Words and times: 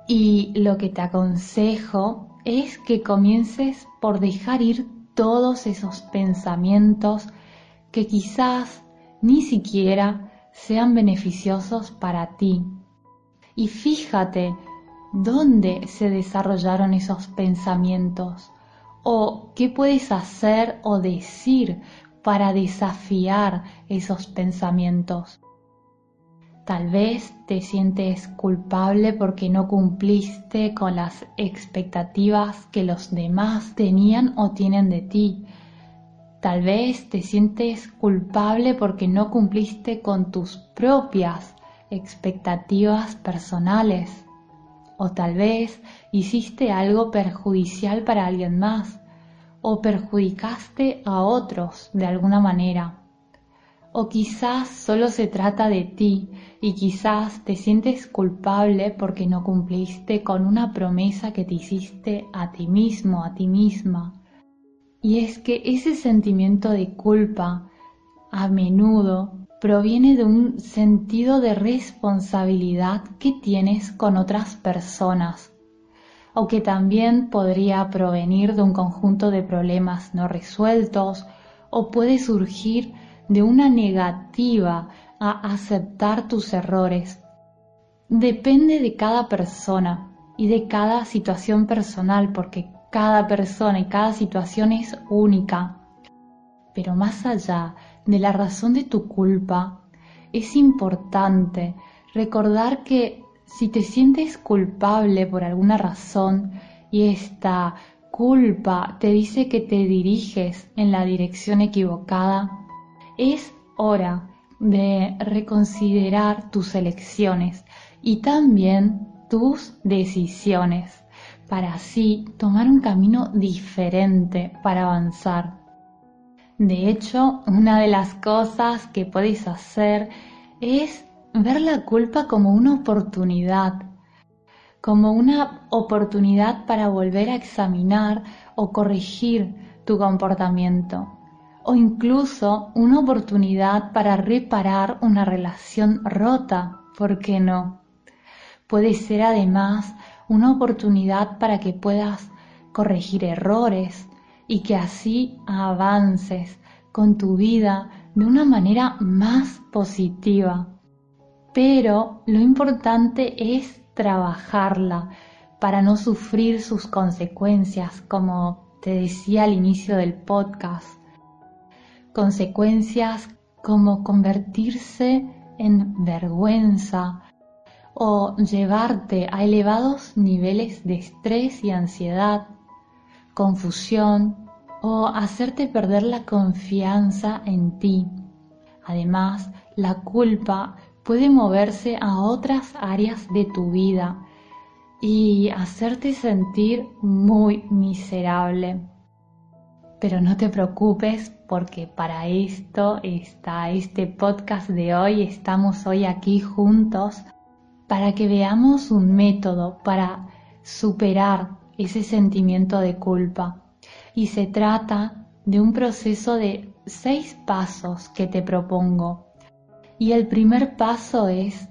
Y 0.07 0.53
lo 0.55 0.77
que 0.77 0.87
te 0.87 1.01
aconsejo 1.01 2.39
es 2.45 2.77
que 2.77 3.03
comiences 3.03 3.89
por 3.99 4.21
dejar 4.21 4.61
ir 4.61 4.87
todos 5.15 5.67
esos 5.67 6.01
pensamientos 6.13 7.27
que 7.91 8.07
quizás 8.07 8.85
ni 9.21 9.41
siquiera 9.41 10.31
sean 10.53 10.95
beneficiosos 10.95 11.91
para 11.91 12.37
ti. 12.37 12.65
Y 13.57 13.67
fíjate 13.67 14.55
dónde 15.11 15.87
se 15.87 16.09
desarrollaron 16.09 16.93
esos 16.93 17.27
pensamientos 17.27 18.49
o 19.03 19.51
qué 19.55 19.67
puedes 19.67 20.09
hacer 20.13 20.79
o 20.83 20.99
decir 20.99 21.81
para 22.23 22.53
desafiar 22.53 23.65
esos 23.89 24.27
pensamientos. 24.27 25.42
Tal 26.65 26.89
vez 26.89 27.33
te 27.45 27.59
sientes 27.59 28.29
culpable 28.29 29.11
porque 29.11 29.49
no 29.49 29.67
cumpliste 29.67 30.73
con 30.73 30.95
las 30.95 31.25
expectativas 31.35 32.67
que 32.67 32.83
los 32.83 33.13
demás 33.13 33.75
tenían 33.75 34.33
o 34.37 34.51
tienen 34.51 34.89
de 34.89 35.01
ti. 35.01 35.43
Tal 36.39 36.61
vez 36.61 37.09
te 37.09 37.21
sientes 37.21 37.89
culpable 37.91 38.75
porque 38.75 39.09
no 39.09 39.29
cumpliste 39.29 40.01
con 40.01 40.31
tus 40.31 40.55
propias 40.73 41.53
expectativas 41.89 43.15
personales. 43.17 44.25
O 44.97 45.11
tal 45.11 45.35
vez 45.35 45.81
hiciste 46.13 46.71
algo 46.71 47.11
perjudicial 47.11 48.03
para 48.03 48.25
alguien 48.25 48.57
más 48.57 49.01
o 49.61 49.81
perjudicaste 49.81 51.01
a 51.05 51.23
otros 51.23 51.89
de 51.91 52.05
alguna 52.05 52.39
manera. 52.39 53.02
O 53.95 54.09
quizás 54.09 54.69
solo 54.69 55.09
se 55.09 55.27
trata 55.27 55.69
de 55.69 55.83
ti 55.83 56.27
y 56.59 56.73
quizás 56.73 57.45
te 57.45 57.55
sientes 57.55 58.07
culpable 58.07 58.89
porque 58.89 59.27
no 59.27 59.43
cumpliste 59.43 60.23
con 60.23 60.47
una 60.47 60.73
promesa 60.73 61.31
que 61.31 61.45
te 61.45 61.53
hiciste 61.53 62.25
a 62.33 62.51
ti 62.51 62.65
mismo, 62.65 63.23
a 63.23 63.35
ti 63.35 63.45
misma. 63.45 64.13
Y 65.03 65.19
es 65.19 65.37
que 65.37 65.61
ese 65.63 65.93
sentimiento 65.93 66.71
de 66.71 66.95
culpa 66.95 67.69
a 68.31 68.47
menudo 68.47 69.45
proviene 69.61 70.17
de 70.17 70.25
un 70.25 70.59
sentido 70.59 71.39
de 71.39 71.53
responsabilidad 71.53 73.03
que 73.19 73.33
tienes 73.43 73.91
con 73.91 74.17
otras 74.17 74.55
personas, 74.55 75.53
o 76.33 76.47
que 76.47 76.61
también 76.61 77.29
podría 77.29 77.91
provenir 77.91 78.55
de 78.55 78.63
un 78.63 78.73
conjunto 78.73 79.29
de 79.29 79.43
problemas 79.43 80.15
no 80.15 80.27
resueltos, 80.27 81.27
o 81.69 81.91
puede 81.91 82.17
surgir 82.17 82.93
de 83.27 83.43
una 83.43 83.69
negativa 83.69 84.89
a 85.19 85.31
aceptar 85.53 86.27
tus 86.27 86.53
errores. 86.53 87.23
Depende 88.09 88.79
de 88.79 88.95
cada 88.95 89.29
persona 89.29 90.11
y 90.37 90.47
de 90.47 90.67
cada 90.67 91.05
situación 91.05 91.65
personal, 91.65 92.31
porque 92.33 92.69
cada 92.91 93.27
persona 93.27 93.79
y 93.79 93.85
cada 93.85 94.13
situación 94.13 94.71
es 94.71 94.97
única. 95.09 95.77
Pero 96.75 96.95
más 96.95 97.25
allá 97.25 97.75
de 98.05 98.19
la 98.19 98.31
razón 98.31 98.73
de 98.73 98.83
tu 98.83 99.07
culpa, 99.07 99.81
es 100.31 100.55
importante 100.55 101.75
recordar 102.13 102.83
que 102.83 103.23
si 103.45 103.69
te 103.69 103.81
sientes 103.81 104.37
culpable 104.37 105.27
por 105.27 105.43
alguna 105.43 105.77
razón 105.77 106.51
y 106.91 107.09
esta 107.09 107.75
culpa 108.11 108.97
te 108.99 109.07
dice 109.07 109.47
que 109.47 109.61
te 109.61 109.75
diriges 109.75 110.69
en 110.75 110.91
la 110.91 111.05
dirección 111.05 111.61
equivocada, 111.61 112.62
es 113.17 113.53
hora 113.77 114.29
de 114.59 115.15
reconsiderar 115.19 116.49
tus 116.51 116.75
elecciones 116.75 117.65
y 118.01 118.21
también 118.21 119.07
tus 119.29 119.77
decisiones 119.83 121.03
para 121.49 121.73
así 121.73 122.25
tomar 122.37 122.67
un 122.67 122.79
camino 122.79 123.29
diferente 123.33 124.53
para 124.63 124.83
avanzar. 124.83 125.59
De 126.57 126.89
hecho, 126.89 127.43
una 127.47 127.79
de 127.79 127.87
las 127.87 128.13
cosas 128.15 128.87
que 128.87 129.05
podéis 129.05 129.47
hacer 129.47 130.09
es 130.61 131.05
ver 131.33 131.61
la 131.61 131.83
culpa 131.83 132.27
como 132.27 132.53
una 132.53 132.75
oportunidad, 132.75 133.73
como 134.81 135.11
una 135.11 135.67
oportunidad 135.71 136.65
para 136.65 136.87
volver 136.87 137.29
a 137.29 137.35
examinar 137.35 138.23
o 138.55 138.71
corregir 138.71 139.55
tu 139.85 139.97
comportamiento, 139.97 141.22
o 141.63 141.75
incluso 141.75 142.71
una 142.75 142.99
oportunidad 142.99 143.91
para 143.93 144.17
reparar 144.17 144.97
una 145.01 145.25
relación 145.25 146.01
rota, 146.03 146.81
¿por 146.97 147.19
qué 147.19 147.39
no? 147.39 147.81
Puede 148.67 148.93
ser 148.93 149.21
además 149.21 149.93
una 150.27 150.51
oportunidad 150.51 151.37
para 151.37 151.59
que 151.59 151.73
puedas 151.73 152.29
corregir 152.71 153.23
errores 153.23 154.07
y 154.47 154.61
que 154.61 154.75
así 154.75 155.37
avances 155.47 156.59
con 156.91 157.17
tu 157.17 157.37
vida 157.37 157.89
de 158.15 158.25
una 158.25 158.45
manera 158.45 158.97
más 158.99 159.61
positiva. 159.71 160.67
Pero 161.53 162.23
lo 162.25 162.39
importante 162.39 163.55
es 163.55 163.81
trabajarla 163.93 165.09
para 165.59 165.81
no 165.81 165.97
sufrir 165.97 166.61
sus 166.61 166.87
consecuencias, 166.87 168.01
como 168.01 168.77
te 168.81 168.91
decía 168.91 169.43
al 169.43 169.53
inicio 169.53 169.95
del 169.95 170.13
podcast. 170.13 171.02
Consecuencias 172.13 173.27
como 173.63 174.03
convertirse 174.03 175.25
en 175.57 176.05
vergüenza, 176.05 177.23
o 177.93 178.35
llevarte 178.37 179.27
a 179.31 179.43
elevados 179.43 180.17
niveles 180.17 180.83
de 180.83 180.95
estrés 180.95 181.63
y 181.63 181.71
ansiedad, 181.71 182.47
confusión 183.33 184.49
o 184.81 185.07
hacerte 185.07 185.67
perder 185.67 186.03
la 186.03 186.25
confianza 186.25 187.41
en 187.45 187.79
ti. 187.79 188.07
Además, 188.85 189.49
la 189.75 190.01
culpa 190.01 190.75
puede 191.03 191.29
moverse 191.29 191.97
a 191.99 192.19
otras 192.19 192.73
áreas 192.79 193.27
de 193.33 193.45
tu 193.45 193.71
vida 193.71 194.25
y 195.01 195.49
hacerte 195.49 196.13
sentir 196.13 196.85
muy 197.01 197.63
miserable. 197.69 198.81
Pero 200.03 200.19
no 200.19 200.35
te 200.35 200.49
preocupes 200.49 201.31
porque 201.47 201.87
para 201.87 202.27
esto 202.27 202.99
está 203.03 203.71
este 203.71 204.05
podcast 204.05 204.69
de 204.69 204.93
hoy. 204.93 205.21
Estamos 205.21 205.87
hoy 205.87 206.03
aquí 206.03 206.41
juntos 206.41 207.23
para 207.87 208.13
que 208.13 208.27
veamos 208.27 208.91
un 208.91 209.15
método 209.15 209.77
para 209.81 210.27
superar 210.61 211.51
ese 211.77 212.03
sentimiento 212.03 212.81
de 212.81 212.97
culpa. 212.97 213.63
Y 214.13 214.27
se 214.27 214.45
trata 214.45 215.25
de 215.45 215.61
un 215.61 215.71
proceso 215.71 216.35
de 216.35 216.73
seis 216.85 217.37
pasos 217.47 218.09
que 218.09 218.27
te 218.27 218.41
propongo. 218.41 219.27
Y 219.99 220.11
el 220.11 220.27
primer 220.27 220.75
paso 220.75 221.29
es 221.29 221.69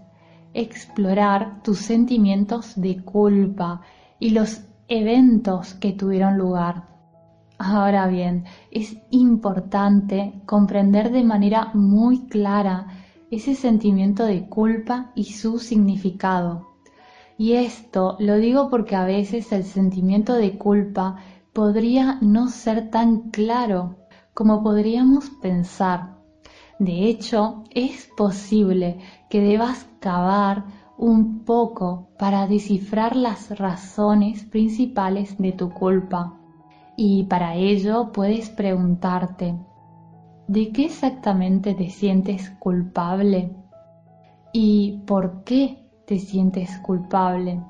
explorar 0.54 1.62
tus 1.62 1.80
sentimientos 1.80 2.80
de 2.80 3.04
culpa 3.04 3.82
y 4.18 4.30
los 4.30 4.62
eventos 4.88 5.74
que 5.74 5.92
tuvieron 5.92 6.38
lugar. 6.38 6.92
Ahora 7.58 8.06
bien, 8.08 8.44
es 8.70 8.96
importante 9.10 10.40
comprender 10.46 11.12
de 11.12 11.22
manera 11.22 11.70
muy 11.74 12.26
clara 12.26 12.88
ese 13.30 13.54
sentimiento 13.54 14.24
de 14.24 14.48
culpa 14.48 15.12
y 15.14 15.24
su 15.24 15.58
significado. 15.58 16.68
Y 17.38 17.54
esto 17.54 18.16
lo 18.18 18.36
digo 18.36 18.68
porque 18.68 18.94
a 18.94 19.04
veces 19.04 19.52
el 19.52 19.64
sentimiento 19.64 20.34
de 20.34 20.58
culpa 20.58 21.16
podría 21.52 22.18
no 22.20 22.48
ser 22.48 22.90
tan 22.90 23.30
claro 23.30 23.96
como 24.34 24.62
podríamos 24.62 25.30
pensar. 25.40 26.18
De 26.78 27.08
hecho, 27.08 27.64
es 27.70 28.08
posible 28.16 28.98
que 29.30 29.40
debas 29.40 29.86
cavar 30.00 30.64
un 30.98 31.44
poco 31.44 32.08
para 32.18 32.46
descifrar 32.46 33.16
las 33.16 33.56
razones 33.58 34.44
principales 34.44 35.38
de 35.38 35.52
tu 35.52 35.70
culpa. 35.70 36.41
Y 37.04 37.24
para 37.24 37.56
ello 37.56 38.12
puedes 38.12 38.48
preguntarte, 38.48 39.58
¿de 40.46 40.70
qué 40.70 40.84
exactamente 40.84 41.74
te 41.74 41.90
sientes 41.90 42.48
culpable? 42.60 43.50
¿Y 44.52 45.02
por 45.04 45.42
qué 45.42 45.90
te 46.06 46.20
sientes 46.20 46.78
culpable? 46.78 47.60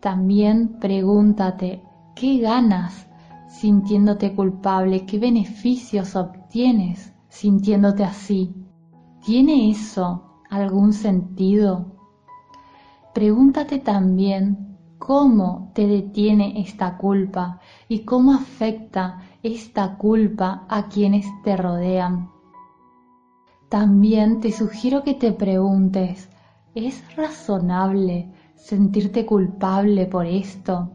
También 0.00 0.78
pregúntate, 0.80 1.82
¿qué 2.14 2.38
ganas 2.38 3.06
sintiéndote 3.46 4.34
culpable? 4.34 5.04
¿Qué 5.04 5.18
beneficios 5.18 6.16
obtienes 6.16 7.12
sintiéndote 7.28 8.04
así? 8.04 8.54
¿Tiene 9.22 9.70
eso 9.70 10.30
algún 10.48 10.94
sentido? 10.94 11.92
Pregúntate 13.12 13.80
también 13.80 14.75
cómo 14.98 15.70
te 15.74 15.86
detiene 15.86 16.60
esta 16.60 16.96
culpa 16.96 17.60
y 17.88 18.00
cómo 18.00 18.32
afecta 18.32 19.20
esta 19.42 19.96
culpa 19.96 20.66
a 20.68 20.88
quienes 20.88 21.26
te 21.44 21.56
rodean. 21.56 22.30
También 23.68 24.40
te 24.40 24.52
sugiero 24.52 25.02
que 25.02 25.14
te 25.14 25.32
preguntes, 25.32 26.28
¿es 26.74 27.02
razonable 27.16 28.32
sentirte 28.54 29.26
culpable 29.26 30.06
por 30.06 30.26
esto? 30.26 30.90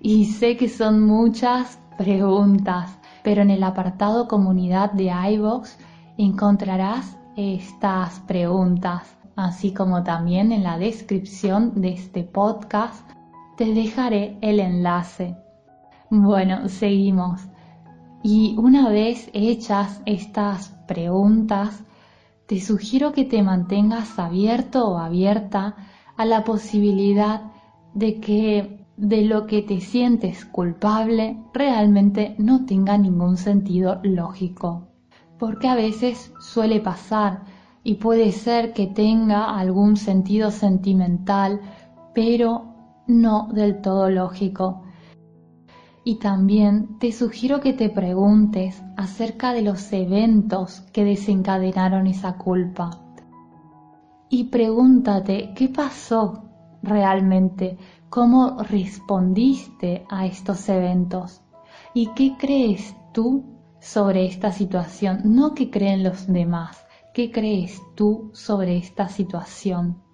Y 0.00 0.26
sé 0.26 0.56
que 0.56 0.68
son 0.68 1.06
muchas 1.06 1.78
preguntas, 1.96 2.98
pero 3.22 3.42
en 3.42 3.50
el 3.50 3.62
apartado 3.62 4.28
comunidad 4.28 4.92
de 4.92 5.12
iVoox 5.32 5.76
encontrarás 6.18 7.16
estas 7.36 8.20
preguntas 8.20 9.16
así 9.36 9.72
como 9.72 10.02
también 10.02 10.50
en 10.50 10.64
la 10.64 10.78
descripción 10.78 11.80
de 11.80 11.90
este 11.90 12.24
podcast 12.24 13.08
te 13.56 13.72
dejaré 13.72 14.38
el 14.42 14.60
enlace. 14.60 15.36
Bueno, 16.10 16.68
seguimos. 16.68 17.40
Y 18.22 18.56
una 18.58 18.88
vez 18.90 19.30
hechas 19.32 20.02
estas 20.06 20.68
preguntas, 20.86 21.84
te 22.46 22.60
sugiero 22.60 23.12
que 23.12 23.24
te 23.24 23.42
mantengas 23.42 24.18
abierto 24.18 24.88
o 24.88 24.98
abierta 24.98 25.76
a 26.16 26.24
la 26.24 26.44
posibilidad 26.44 27.42
de 27.94 28.20
que 28.20 28.86
de 28.96 29.22
lo 29.22 29.46
que 29.46 29.62
te 29.62 29.80
sientes 29.80 30.44
culpable 30.46 31.36
realmente 31.52 32.34
no 32.38 32.64
tenga 32.64 32.96
ningún 32.96 33.36
sentido 33.36 34.00
lógico. 34.02 34.88
Porque 35.38 35.68
a 35.68 35.74
veces 35.74 36.32
suele 36.40 36.80
pasar 36.80 37.44
y 37.82 37.94
puede 37.94 38.32
ser 38.32 38.72
que 38.72 38.86
tenga 38.86 39.56
algún 39.58 39.96
sentido 39.96 40.50
sentimental, 40.50 41.60
pero 42.14 42.75
no 43.06 43.48
del 43.52 43.80
todo 43.80 44.10
lógico. 44.10 44.82
Y 46.04 46.16
también 46.16 46.98
te 46.98 47.10
sugiero 47.12 47.60
que 47.60 47.72
te 47.72 47.88
preguntes 47.88 48.82
acerca 48.96 49.52
de 49.52 49.62
los 49.62 49.92
eventos 49.92 50.80
que 50.92 51.04
desencadenaron 51.04 52.06
esa 52.06 52.36
culpa. 52.38 52.90
Y 54.28 54.44
pregúntate 54.44 55.52
qué 55.54 55.68
pasó 55.68 56.44
realmente, 56.82 57.76
cómo 58.08 58.62
respondiste 58.62 60.04
a 60.08 60.26
estos 60.26 60.68
eventos 60.68 61.42
y 61.94 62.08
qué 62.14 62.36
crees 62.38 62.94
tú 63.12 63.56
sobre 63.80 64.26
esta 64.26 64.52
situación, 64.52 65.20
no 65.24 65.54
que 65.54 65.70
creen 65.70 66.02
los 66.02 66.26
demás. 66.26 66.86
¿Qué 67.14 67.30
crees 67.30 67.80
tú 67.94 68.30
sobre 68.34 68.76
esta 68.76 69.08
situación? 69.08 70.05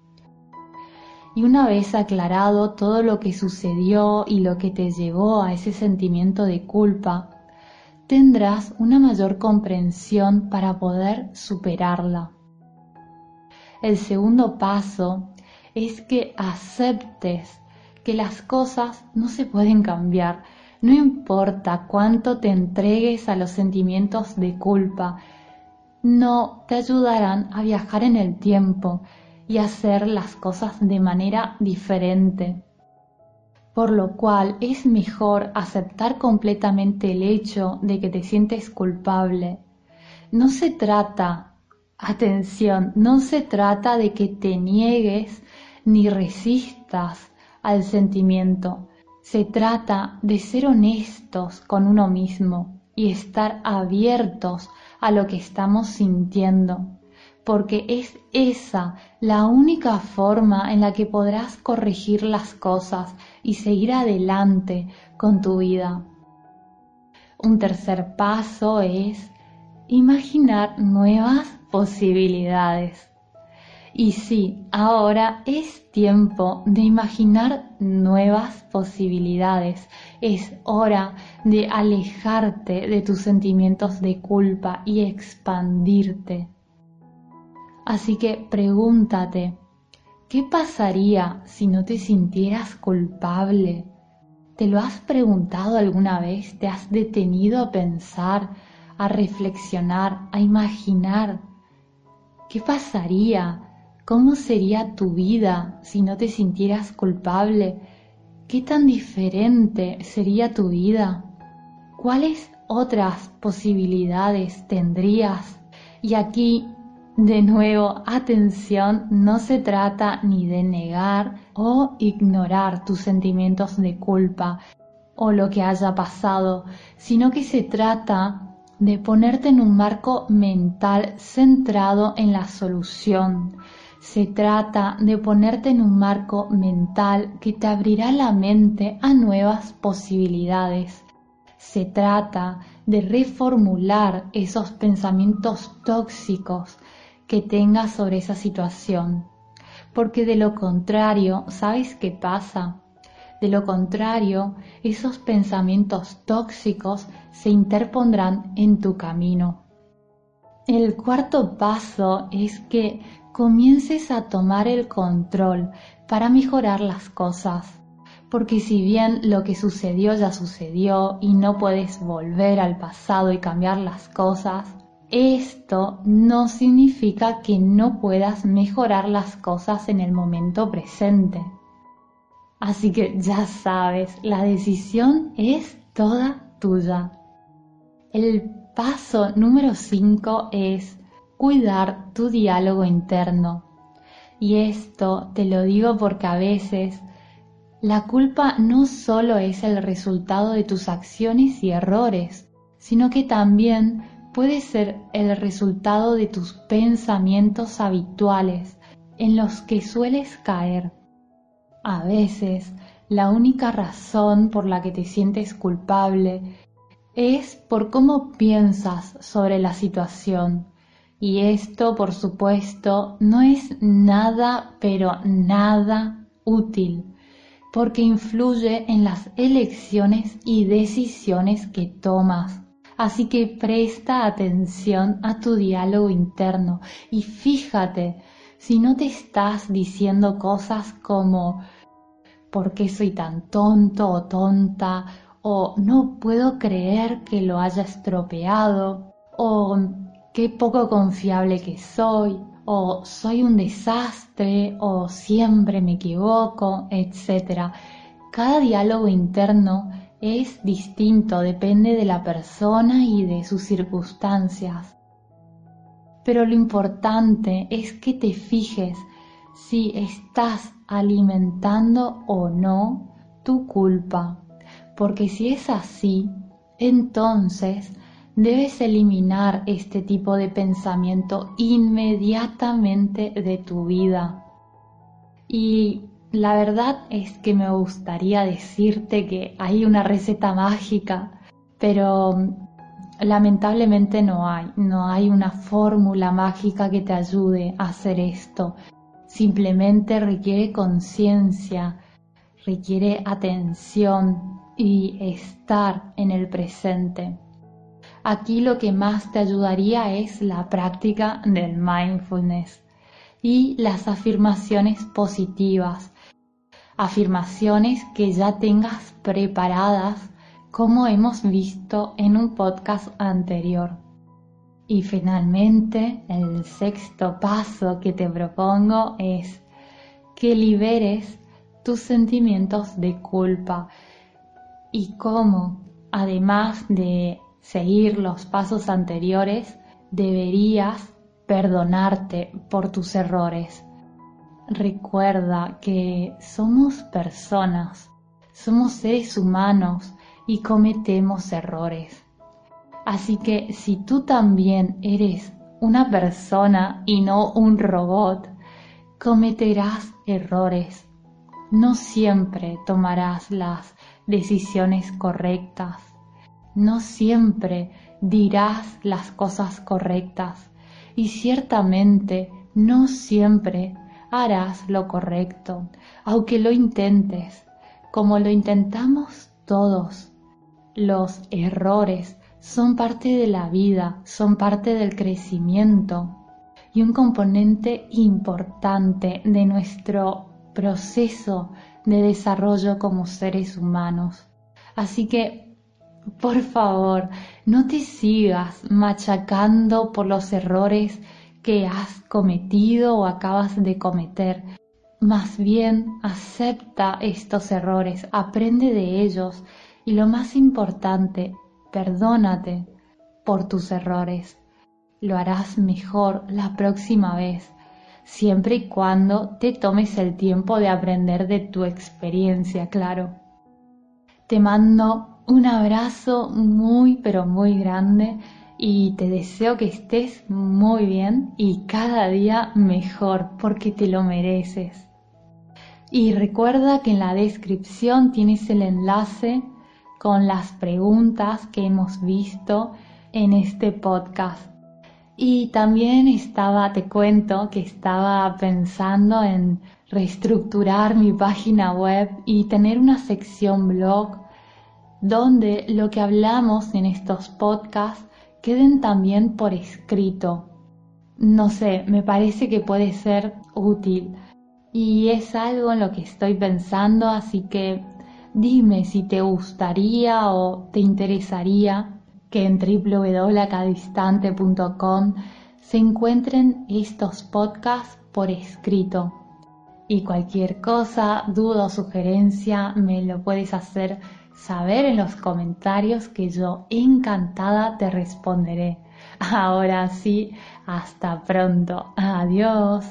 Y 1.35 1.43
una 1.43 1.67
vez 1.67 1.95
aclarado 1.95 2.71
todo 2.73 3.01
lo 3.01 3.19
que 3.19 3.33
sucedió 3.33 4.25
y 4.27 4.41
lo 4.41 4.57
que 4.57 4.69
te 4.69 4.91
llevó 4.91 5.41
a 5.41 5.53
ese 5.53 5.73
sentimiento 5.73 6.45
de 6.45 6.65
culpa, 6.65 7.29
tendrás 8.07 8.75
una 8.77 8.99
mayor 8.99 9.39
comprensión 9.39 10.49
para 10.49 10.77
poder 10.77 11.29
superarla. 11.33 12.31
El 13.81 13.97
segundo 13.97 14.57
paso 14.57 15.29
es 15.73 16.01
que 16.01 16.33
aceptes 16.37 17.59
que 18.03 18.13
las 18.13 18.41
cosas 18.41 19.03
no 19.15 19.27
se 19.27 19.45
pueden 19.45 19.81
cambiar, 19.81 20.43
no 20.81 20.93
importa 20.93 21.87
cuánto 21.87 22.39
te 22.39 22.49
entregues 22.49 23.29
a 23.29 23.35
los 23.35 23.49
sentimientos 23.49 24.35
de 24.35 24.57
culpa, 24.57 25.17
no 26.03 26.65
te 26.67 26.75
ayudarán 26.75 27.49
a 27.53 27.63
viajar 27.63 28.03
en 28.03 28.17
el 28.17 28.35
tiempo 28.35 29.01
y 29.53 29.59
hacer 29.59 30.07
las 30.07 30.35
cosas 30.35 30.79
de 30.79 30.99
manera 30.99 31.57
diferente. 31.59 32.63
Por 33.75 33.91
lo 33.91 34.13
cual 34.13 34.57
es 34.61 34.87
mejor 34.87 35.51
aceptar 35.53 36.17
completamente 36.17 37.11
el 37.11 37.21
hecho 37.21 37.77
de 37.83 37.99
que 37.99 38.09
te 38.09 38.23
sientes 38.23 38.71
culpable. 38.71 39.59
No 40.31 40.49
se 40.49 40.71
trata, 40.71 41.53
atención, 41.99 42.93
no 42.95 43.19
se 43.19 43.41
trata 43.41 43.99
de 43.99 44.11
que 44.13 44.27
te 44.27 44.57
niegues 44.57 45.43
ni 45.85 46.09
resistas 46.09 47.31
al 47.61 47.83
sentimiento. 47.83 48.89
Se 49.21 49.45
trata 49.45 50.17
de 50.23 50.39
ser 50.39 50.65
honestos 50.65 51.61
con 51.61 51.85
uno 51.85 52.07
mismo 52.07 52.81
y 52.95 53.11
estar 53.11 53.61
abiertos 53.63 54.71
a 54.99 55.11
lo 55.11 55.27
que 55.27 55.35
estamos 55.35 55.89
sintiendo, 55.89 56.87
porque 57.43 57.85
es 57.87 58.17
esa 58.31 58.95
la 59.19 59.45
única 59.45 59.99
forma 59.99 60.71
en 60.71 60.81
la 60.81 60.93
que 60.93 61.05
podrás 61.05 61.57
corregir 61.57 62.23
las 62.23 62.53
cosas 62.53 63.15
y 63.41 63.55
seguir 63.55 63.91
adelante 63.91 64.87
con 65.17 65.41
tu 65.41 65.57
vida. 65.57 66.03
Un 67.37 67.59
tercer 67.59 68.15
paso 68.15 68.81
es 68.81 69.29
imaginar 69.87 70.79
nuevas 70.79 71.47
posibilidades. 71.71 73.09
Y 73.95 74.13
sí, 74.13 74.65
ahora 74.71 75.43
es 75.45 75.91
tiempo 75.91 76.63
de 76.65 76.81
imaginar 76.81 77.75
nuevas 77.79 78.63
posibilidades. 78.71 79.87
Es 80.19 80.51
hora 80.63 81.15
de 81.43 81.67
alejarte 81.67 82.87
de 82.87 83.01
tus 83.01 83.19
sentimientos 83.19 84.01
de 84.01 84.19
culpa 84.19 84.81
y 84.85 85.01
expandirte. 85.01 86.52
Así 87.85 88.15
que 88.15 88.47
pregúntate, 88.49 89.57
¿qué 90.29 90.43
pasaría 90.43 91.41
si 91.45 91.67
no 91.67 91.83
te 91.85 91.97
sintieras 91.97 92.75
culpable? 92.75 93.85
¿Te 94.55 94.67
lo 94.67 94.79
has 94.79 94.99
preguntado 95.01 95.77
alguna 95.77 96.19
vez? 96.19 96.57
¿Te 96.59 96.67
has 96.67 96.89
detenido 96.91 97.61
a 97.61 97.71
pensar, 97.71 98.51
a 98.97 99.07
reflexionar, 99.07 100.29
a 100.31 100.39
imaginar? 100.39 101.41
¿Qué 102.49 102.61
pasaría 102.61 103.63
¿Cómo 104.05 104.35
sería 104.35 104.97
tu 104.97 105.11
vida 105.11 105.79
si 105.81 106.01
no 106.01 106.17
te 106.17 106.27
sintieras 106.27 106.91
culpable? 106.91 107.79
¿Qué 108.49 108.61
tan 108.61 108.85
diferente 108.85 109.99
sería 110.03 110.53
tu 110.53 110.67
vida? 110.67 111.23
¿Cuáles 111.95 112.51
otras 112.67 113.29
posibilidades 113.39 114.67
tendrías? 114.67 115.57
Y 116.01 116.15
aquí, 116.15 116.67
de 117.15 117.41
nuevo, 117.41 118.03
atención, 118.05 119.07
no 119.11 119.39
se 119.39 119.59
trata 119.59 120.21
ni 120.23 120.47
de 120.47 120.63
negar 120.63 121.35
o 121.53 121.95
ignorar 121.99 122.85
tus 122.85 123.01
sentimientos 123.01 123.77
de 123.77 123.97
culpa 123.97 124.59
o 125.15 125.31
lo 125.31 125.49
que 125.49 125.61
haya 125.61 125.93
pasado, 125.93 126.65
sino 126.97 127.29
que 127.29 127.43
se 127.43 127.63
trata 127.63 128.55
de 128.79 128.97
ponerte 128.97 129.49
en 129.49 129.61
un 129.61 129.77
marco 129.77 130.25
mental 130.29 131.13
centrado 131.17 132.15
en 132.17 132.33
la 132.33 132.47
solución, 132.47 133.57
se 134.03 134.25
trata 134.25 134.97
de 134.99 135.17
ponerte 135.17 135.69
en 135.69 135.81
un 135.81 135.97
marco 135.97 136.49
mental 136.49 137.37
que 137.39 137.53
te 137.53 137.67
abrirá 137.67 138.11
la 138.11 138.33
mente 138.33 138.99
a 139.01 139.13
nuevas 139.13 139.71
posibilidades. 139.71 141.05
Se 141.57 141.85
trata 141.85 142.59
de 142.85 142.99
reformular 142.99 144.25
esos 144.33 144.71
pensamientos 144.71 145.71
tóxicos 145.85 146.77
que 147.27 147.41
tengas 147.41 147.91
sobre 147.91 148.17
esa 148.17 148.35
situación. 148.35 149.25
Porque 149.93 150.25
de 150.25 150.35
lo 150.35 150.55
contrario, 150.55 151.45
¿sabes 151.49 151.95
qué 151.95 152.11
pasa? 152.11 152.81
De 153.41 153.49
lo 153.49 153.65
contrario, 153.65 154.55
esos 154.83 155.17
pensamientos 155.17 156.23
tóxicos 156.25 157.07
se 157.31 157.49
interpondrán 157.49 158.53
en 158.55 158.79
tu 158.79 158.95
camino. 158.95 159.63
El 160.65 160.95
cuarto 160.95 161.57
paso 161.57 162.29
es 162.31 162.61
que 162.61 163.01
comiences 163.33 164.11
a 164.11 164.29
tomar 164.29 164.69
el 164.69 164.87
control 164.87 165.71
para 166.07 166.29
mejorar 166.29 166.79
las 166.79 167.09
cosas. 167.09 167.81
Porque 168.31 168.61
si 168.61 168.81
bien 168.81 169.19
lo 169.23 169.43
que 169.43 169.55
sucedió 169.55 170.15
ya 170.15 170.31
sucedió 170.31 171.17
y 171.19 171.33
no 171.33 171.57
puedes 171.57 171.99
volver 171.99 172.59
al 172.61 172.77
pasado 172.77 173.33
y 173.33 173.39
cambiar 173.39 173.77
las 173.77 174.07
cosas, 174.07 174.73
esto 175.15 175.99
no 176.05 176.47
significa 176.47 177.41
que 177.41 177.59
no 177.59 177.99
puedas 178.01 178.45
mejorar 178.45 179.07
las 179.07 179.35
cosas 179.35 179.87
en 179.87 179.99
el 179.99 180.11
momento 180.11 180.71
presente. 180.71 181.39
Así 182.59 182.91
que 182.91 183.19
ya 183.19 183.45
sabes, 183.45 184.17
la 184.23 184.43
decisión 184.43 185.31
es 185.37 185.77
toda 185.93 186.57
tuya. 186.59 187.11
El 188.11 188.41
paso 188.75 189.29
número 189.35 189.75
5 189.75 190.49
es 190.51 190.97
cuidar 191.37 192.11
tu 192.13 192.31
diálogo 192.31 192.83
interno. 192.83 193.65
Y 194.39 194.55
esto 194.55 195.29
te 195.35 195.45
lo 195.45 195.61
digo 195.61 195.95
porque 195.95 196.25
a 196.25 196.37
veces 196.37 196.99
la 197.81 198.07
culpa 198.07 198.57
no 198.57 198.87
solo 198.87 199.37
es 199.37 199.63
el 199.63 199.83
resultado 199.83 200.53
de 200.53 200.63
tus 200.63 200.89
acciones 200.89 201.63
y 201.63 201.69
errores, 201.69 202.49
sino 202.79 203.11
que 203.11 203.23
también 203.23 204.12
puede 204.33 204.61
ser 204.61 204.99
el 205.13 205.37
resultado 205.37 206.15
de 206.15 206.25
tus 206.27 206.53
pensamientos 206.53 207.79
habituales 207.79 208.77
en 209.17 209.35
los 209.35 209.61
que 209.61 209.81
sueles 209.81 210.37
caer. 210.43 210.91
A 211.83 212.03
veces, 212.03 212.73
la 213.09 213.29
única 213.29 213.71
razón 213.71 214.49
por 214.49 214.65
la 214.65 214.81
que 214.81 214.91
te 214.91 215.05
sientes 215.05 215.53
culpable 215.53 216.41
es 217.13 217.55
por 217.55 217.91
cómo 217.91 218.31
piensas 218.31 219.17
sobre 219.19 219.59
la 219.59 219.73
situación. 219.73 220.67
Y 221.19 221.39
esto, 221.41 221.95
por 221.95 222.11
supuesto, 222.11 223.17
no 223.19 223.41
es 223.41 223.77
nada, 223.81 224.75
pero 224.81 225.19
nada 225.23 226.27
útil, 226.43 227.05
porque 227.71 228.01
influye 228.01 228.91
en 228.91 229.03
las 229.03 229.29
elecciones 229.37 230.37
y 230.43 230.65
decisiones 230.65 231.67
que 231.67 231.85
tomas. 231.85 232.63
Así 232.97 233.25
que 233.25 233.47
presta 233.47 234.25
atención 234.25 235.19
a 235.23 235.39
tu 235.39 235.55
diálogo 235.55 236.09
interno 236.09 236.81
y 237.09 237.23
fíjate 237.23 238.21
si 238.57 238.79
no 238.79 238.95
te 238.95 239.05
estás 239.05 239.71
diciendo 239.71 240.37
cosas 240.37 240.93
como 241.01 241.63
¿por 242.51 242.73
qué 242.73 242.87
soy 242.87 243.11
tan 243.11 243.49
tonto 243.49 244.09
o 244.09 244.23
tonta? 244.23 245.05
o 245.43 245.75
no 245.77 246.19
puedo 246.19 246.57
creer 246.57 247.23
que 247.25 247.41
lo 247.41 247.59
haya 247.59 247.83
estropeado 247.83 249.13
o 249.37 249.77
qué 250.33 250.49
poco 250.49 250.87
confiable 250.89 251.59
que 251.61 251.77
soy 251.77 252.39
o 252.65 253.03
soy 253.03 253.43
un 253.43 253.57
desastre 253.57 254.77
o 254.79 255.09
siempre 255.09 255.81
me 255.81 255.93
equivoco, 255.93 256.87
etc. 256.89 257.73
Cada 258.31 258.61
diálogo 258.61 259.09
interno 259.09 259.91
es 260.23 260.63
distinto, 260.63 261.41
depende 261.41 261.95
de 261.95 262.05
la 262.05 262.23
persona 262.23 263.03
y 263.03 263.25
de 263.25 263.43
sus 263.43 263.63
circunstancias. 263.63 264.95
Pero 266.23 266.45
lo 266.45 266.53
importante 266.55 267.67
es 267.69 267.91
que 267.91 268.13
te 268.13 268.31
fijes 268.31 268.97
si 269.53 269.91
estás 269.93 270.71
alimentando 270.87 272.23
o 272.25 272.47
no 272.47 273.09
tu 273.43 273.67
culpa. 273.67 274.39
Porque 274.95 275.27
si 275.27 275.49
es 275.49 275.69
así, 275.69 276.29
entonces 276.79 277.91
debes 278.37 278.79
eliminar 278.79 279.63
este 279.65 280.01
tipo 280.03 280.37
de 280.37 280.47
pensamiento 280.47 281.53
inmediatamente 281.57 283.31
de 283.31 283.57
tu 283.57 283.87
vida. 283.87 284.45
Y 285.49 286.12
la 286.33 286.55
verdad 286.55 287.05
es 287.11 287.37
que 287.37 287.53
me 287.53 287.69
gustaría 287.69 288.43
decirte 288.43 289.27
que 289.27 289.55
hay 289.59 289.85
una 289.85 290.01
receta 290.01 290.55
mágica, 290.55 291.39
pero 291.77 292.33
mm, 292.33 292.55
lamentablemente 293.21 294.23
no 294.23 294.47
hay. 294.47 294.71
No 294.75 295.07
hay 295.07 295.29
una 295.29 295.51
fórmula 295.51 296.31
mágica 296.31 296.89
que 296.89 297.01
te 297.01 297.13
ayude 297.13 297.75
a 297.77 297.89
hacer 297.89 298.19
esto. 298.19 298.75
Simplemente 299.27 300.19
requiere 300.19 300.71
conciencia, 300.71 301.99
requiere 302.65 303.21
atención 303.25 304.59
y 304.75 305.19
estar 305.21 306.13
en 306.17 306.31
el 306.31 306.49
presente. 306.49 307.37
Aquí 308.23 308.59
lo 308.61 308.79
que 308.79 308.91
más 308.91 309.31
te 309.31 309.37
ayudaría 309.37 310.11
es 310.15 310.41
la 310.41 310.67
práctica 310.67 311.43
del 311.45 311.77
mindfulness 311.77 312.81
y 313.43 313.75
las 313.77 314.07
afirmaciones 314.07 315.03
positivas 315.13 316.12
afirmaciones 316.97 318.03
que 318.13 318.31
ya 318.31 318.59
tengas 318.59 319.13
preparadas 319.21 320.29
como 320.71 321.07
hemos 321.07 321.43
visto 321.43 322.13
en 322.17 322.37
un 322.37 322.55
podcast 322.55 323.09
anterior. 323.19 323.97
Y 324.87 325.01
finalmente, 325.03 326.23
el 326.27 326.65
sexto 326.65 327.39
paso 327.39 327.99
que 327.99 328.11
te 328.11 328.29
propongo 328.29 329.15
es 329.17 329.61
que 330.35 330.55
liberes 330.55 331.39
tus 331.83 331.99
sentimientos 331.99 332.99
de 332.99 333.19
culpa 333.21 333.87
y 334.91 335.15
cómo, 335.17 335.81
además 336.11 336.85
de 336.89 337.39
seguir 337.61 338.19
los 338.19 338.45
pasos 338.45 338.89
anteriores, 338.89 339.77
deberías 340.11 341.13
perdonarte 341.47 342.51
por 342.69 342.89
tus 342.89 343.15
errores 343.15 343.83
Recuerda 344.73 345.77
que 345.79 346.35
somos 346.39 347.03
personas, 347.03 348.09
somos 348.53 348.93
seres 348.93 349.37
humanos 349.37 350.15
y 350.47 350.63
cometemos 350.63 351.53
errores. 351.53 352.25
Así 353.05 353.37
que 353.37 353.71
si 353.71 353.97
tú 353.97 354.21
también 354.21 354.97
eres 355.03 355.53
una 355.79 356.09
persona 356.09 357.03
y 357.05 357.21
no 357.21 357.51
un 357.51 357.77
robot, 357.77 358.49
cometerás 359.19 360.11
errores. 360.25 361.07
No 361.69 361.93
siempre 361.93 362.79
tomarás 362.87 363.51
las 363.51 363.93
decisiones 364.25 365.11
correctas. 365.11 366.01
No 366.73 366.99
siempre 366.99 367.91
dirás 368.21 368.97
las 369.03 369.29
cosas 369.29 369.81
correctas. 369.81 370.71
Y 371.15 371.27
ciertamente 371.27 372.51
no 372.73 373.07
siempre 373.07 373.95
harás 374.33 374.89
lo 374.89 375.07
correcto, 375.07 375.89
aunque 376.23 376.57
lo 376.57 376.71
intentes, 376.71 377.65
como 378.11 378.39
lo 378.39 378.49
intentamos 378.49 379.51
todos. 379.65 380.31
Los 380.95 381.39
errores 381.51 382.35
son 382.59 382.95
parte 382.95 383.29
de 383.29 383.45
la 383.45 383.69
vida, 383.69 384.21
son 384.23 384.55
parte 384.55 384.95
del 384.95 385.15
crecimiento 385.15 386.35
y 386.95 387.03
un 387.03 387.13
componente 387.13 388.07
importante 388.09 389.43
de 389.45 389.65
nuestro 389.67 390.45
proceso 390.73 391.71
de 392.03 392.23
desarrollo 392.23 392.97
como 392.97 393.27
seres 393.27 393.77
humanos. 393.77 394.47
Así 394.95 395.27
que, 395.27 395.77
por 396.39 396.61
favor, 396.61 397.29
no 397.67 397.85
te 397.85 397.99
sigas 397.99 398.81
machacando 398.89 400.11
por 400.11 400.25
los 400.25 400.51
errores 400.53 401.19
que 401.63 401.87
has 401.87 402.21
cometido 402.27 403.17
o 403.17 403.25
acabas 403.25 403.81
de 403.81 403.97
cometer. 403.97 404.63
Más 405.21 405.57
bien 405.57 406.19
acepta 406.21 407.17
estos 407.21 407.71
errores, 407.71 408.27
aprende 408.31 408.93
de 408.93 409.21
ellos 409.21 409.63
y 410.03 410.11
lo 410.11 410.27
más 410.27 410.55
importante, 410.55 411.53
perdónate 411.91 412.85
por 413.45 413.69
tus 413.69 413.91
errores. 413.91 414.57
Lo 415.21 415.37
harás 415.37 415.77
mejor 415.77 416.43
la 416.49 416.75
próxima 416.75 417.37
vez, 417.37 417.71
siempre 418.25 418.75
y 418.75 418.89
cuando 418.89 419.57
te 419.57 419.71
tomes 419.71 420.17
el 420.17 420.35
tiempo 420.35 420.77
de 420.79 420.89
aprender 420.89 421.47
de 421.47 421.61
tu 421.61 421.85
experiencia, 421.85 422.89
claro. 422.89 423.35
Te 424.47 424.59
mando 424.59 425.39
un 425.47 425.65
abrazo 425.65 426.49
muy 426.49 427.17
pero 427.17 427.45
muy 427.45 427.79
grande 427.79 428.37
y 428.77 429.11
te 429.17 429.29
deseo 429.29 429.77
que 429.77 429.85
estés 429.85 430.43
muy 430.49 431.05
bien 431.05 431.53
y 431.57 431.85
cada 431.85 432.27
día 432.27 432.71
mejor 432.75 433.51
porque 433.59 433.91
te 433.91 434.07
lo 434.07 434.23
mereces. 434.23 435.07
Y 436.11 436.33
recuerda 436.33 437.01
que 437.01 437.11
en 437.11 437.19
la 437.19 437.33
descripción 437.33 438.31
tienes 438.31 438.69
el 438.69 438.81
enlace 438.81 439.63
con 440.19 440.47
las 440.47 440.71
preguntas 440.73 441.65
que 441.67 441.85
hemos 441.85 442.21
visto 442.21 442.93
en 443.31 443.53
este 443.53 443.91
podcast. 443.91 444.69
Y 445.35 445.67
también 445.67 446.27
estaba, 446.27 446.93
te 446.93 447.05
cuento 447.05 447.69
que 447.71 447.79
estaba 447.79 448.55
pensando 448.57 449.41
en 449.41 449.81
reestructurar 450.09 451.15
mi 451.15 451.33
página 451.33 451.93
web 451.93 452.29
y 452.45 452.65
tener 452.65 452.99
una 452.99 453.17
sección 453.17 453.87
blog 453.87 454.37
donde 455.21 455.85
lo 455.89 456.09
que 456.11 456.21
hablamos 456.21 456.93
en 456.93 457.07
estos 457.07 457.49
podcasts 457.49 458.25
queden 458.63 458.99
también 459.01 459.57
por 459.57 459.73
escrito. 459.73 460.69
No 461.37 461.69
sé, 461.69 462.05
me 462.07 462.23
parece 462.23 462.69
que 462.69 462.79
puede 462.79 463.11
ser 463.11 463.55
útil 463.75 464.33
y 464.93 465.27
es 465.29 465.53
algo 465.53 465.91
en 465.91 465.99
lo 465.99 466.11
que 466.11 466.21
estoy 466.21 466.53
pensando, 466.53 467.27
así 467.27 467.63
que 467.63 468.01
dime 468.53 469.03
si 469.03 469.23
te 469.23 469.41
gustaría 469.41 470.49
o 470.51 470.87
te 470.93 471.01
interesaría 471.01 472.21
que 472.49 472.65
en 472.65 472.79
www.acadistante.com 472.79 475.33
se 475.81 475.97
encuentren 475.97 476.85
estos 476.87 477.43
podcasts 477.43 478.17
por 478.31 478.49
escrito. 478.49 479.33
Y 480.07 480.23
cualquier 480.23 480.79
cosa, 480.79 481.43
duda 481.47 481.83
o 481.85 481.89
sugerencia 481.89 482.93
me 482.93 483.23
lo 483.23 483.43
puedes 483.43 483.73
hacer 483.73 484.21
saber 484.55 485.05
en 485.05 485.17
los 485.17 485.35
comentarios 485.35 486.27
que 486.29 486.49
yo 486.49 486.85
encantada 486.89 487.97
te 487.97 488.09
responderé. 488.09 488.97
Ahora 489.39 490.07
sí, 490.09 490.51
hasta 490.85 491.43
pronto. 491.43 492.13
Adiós. 492.17 493.05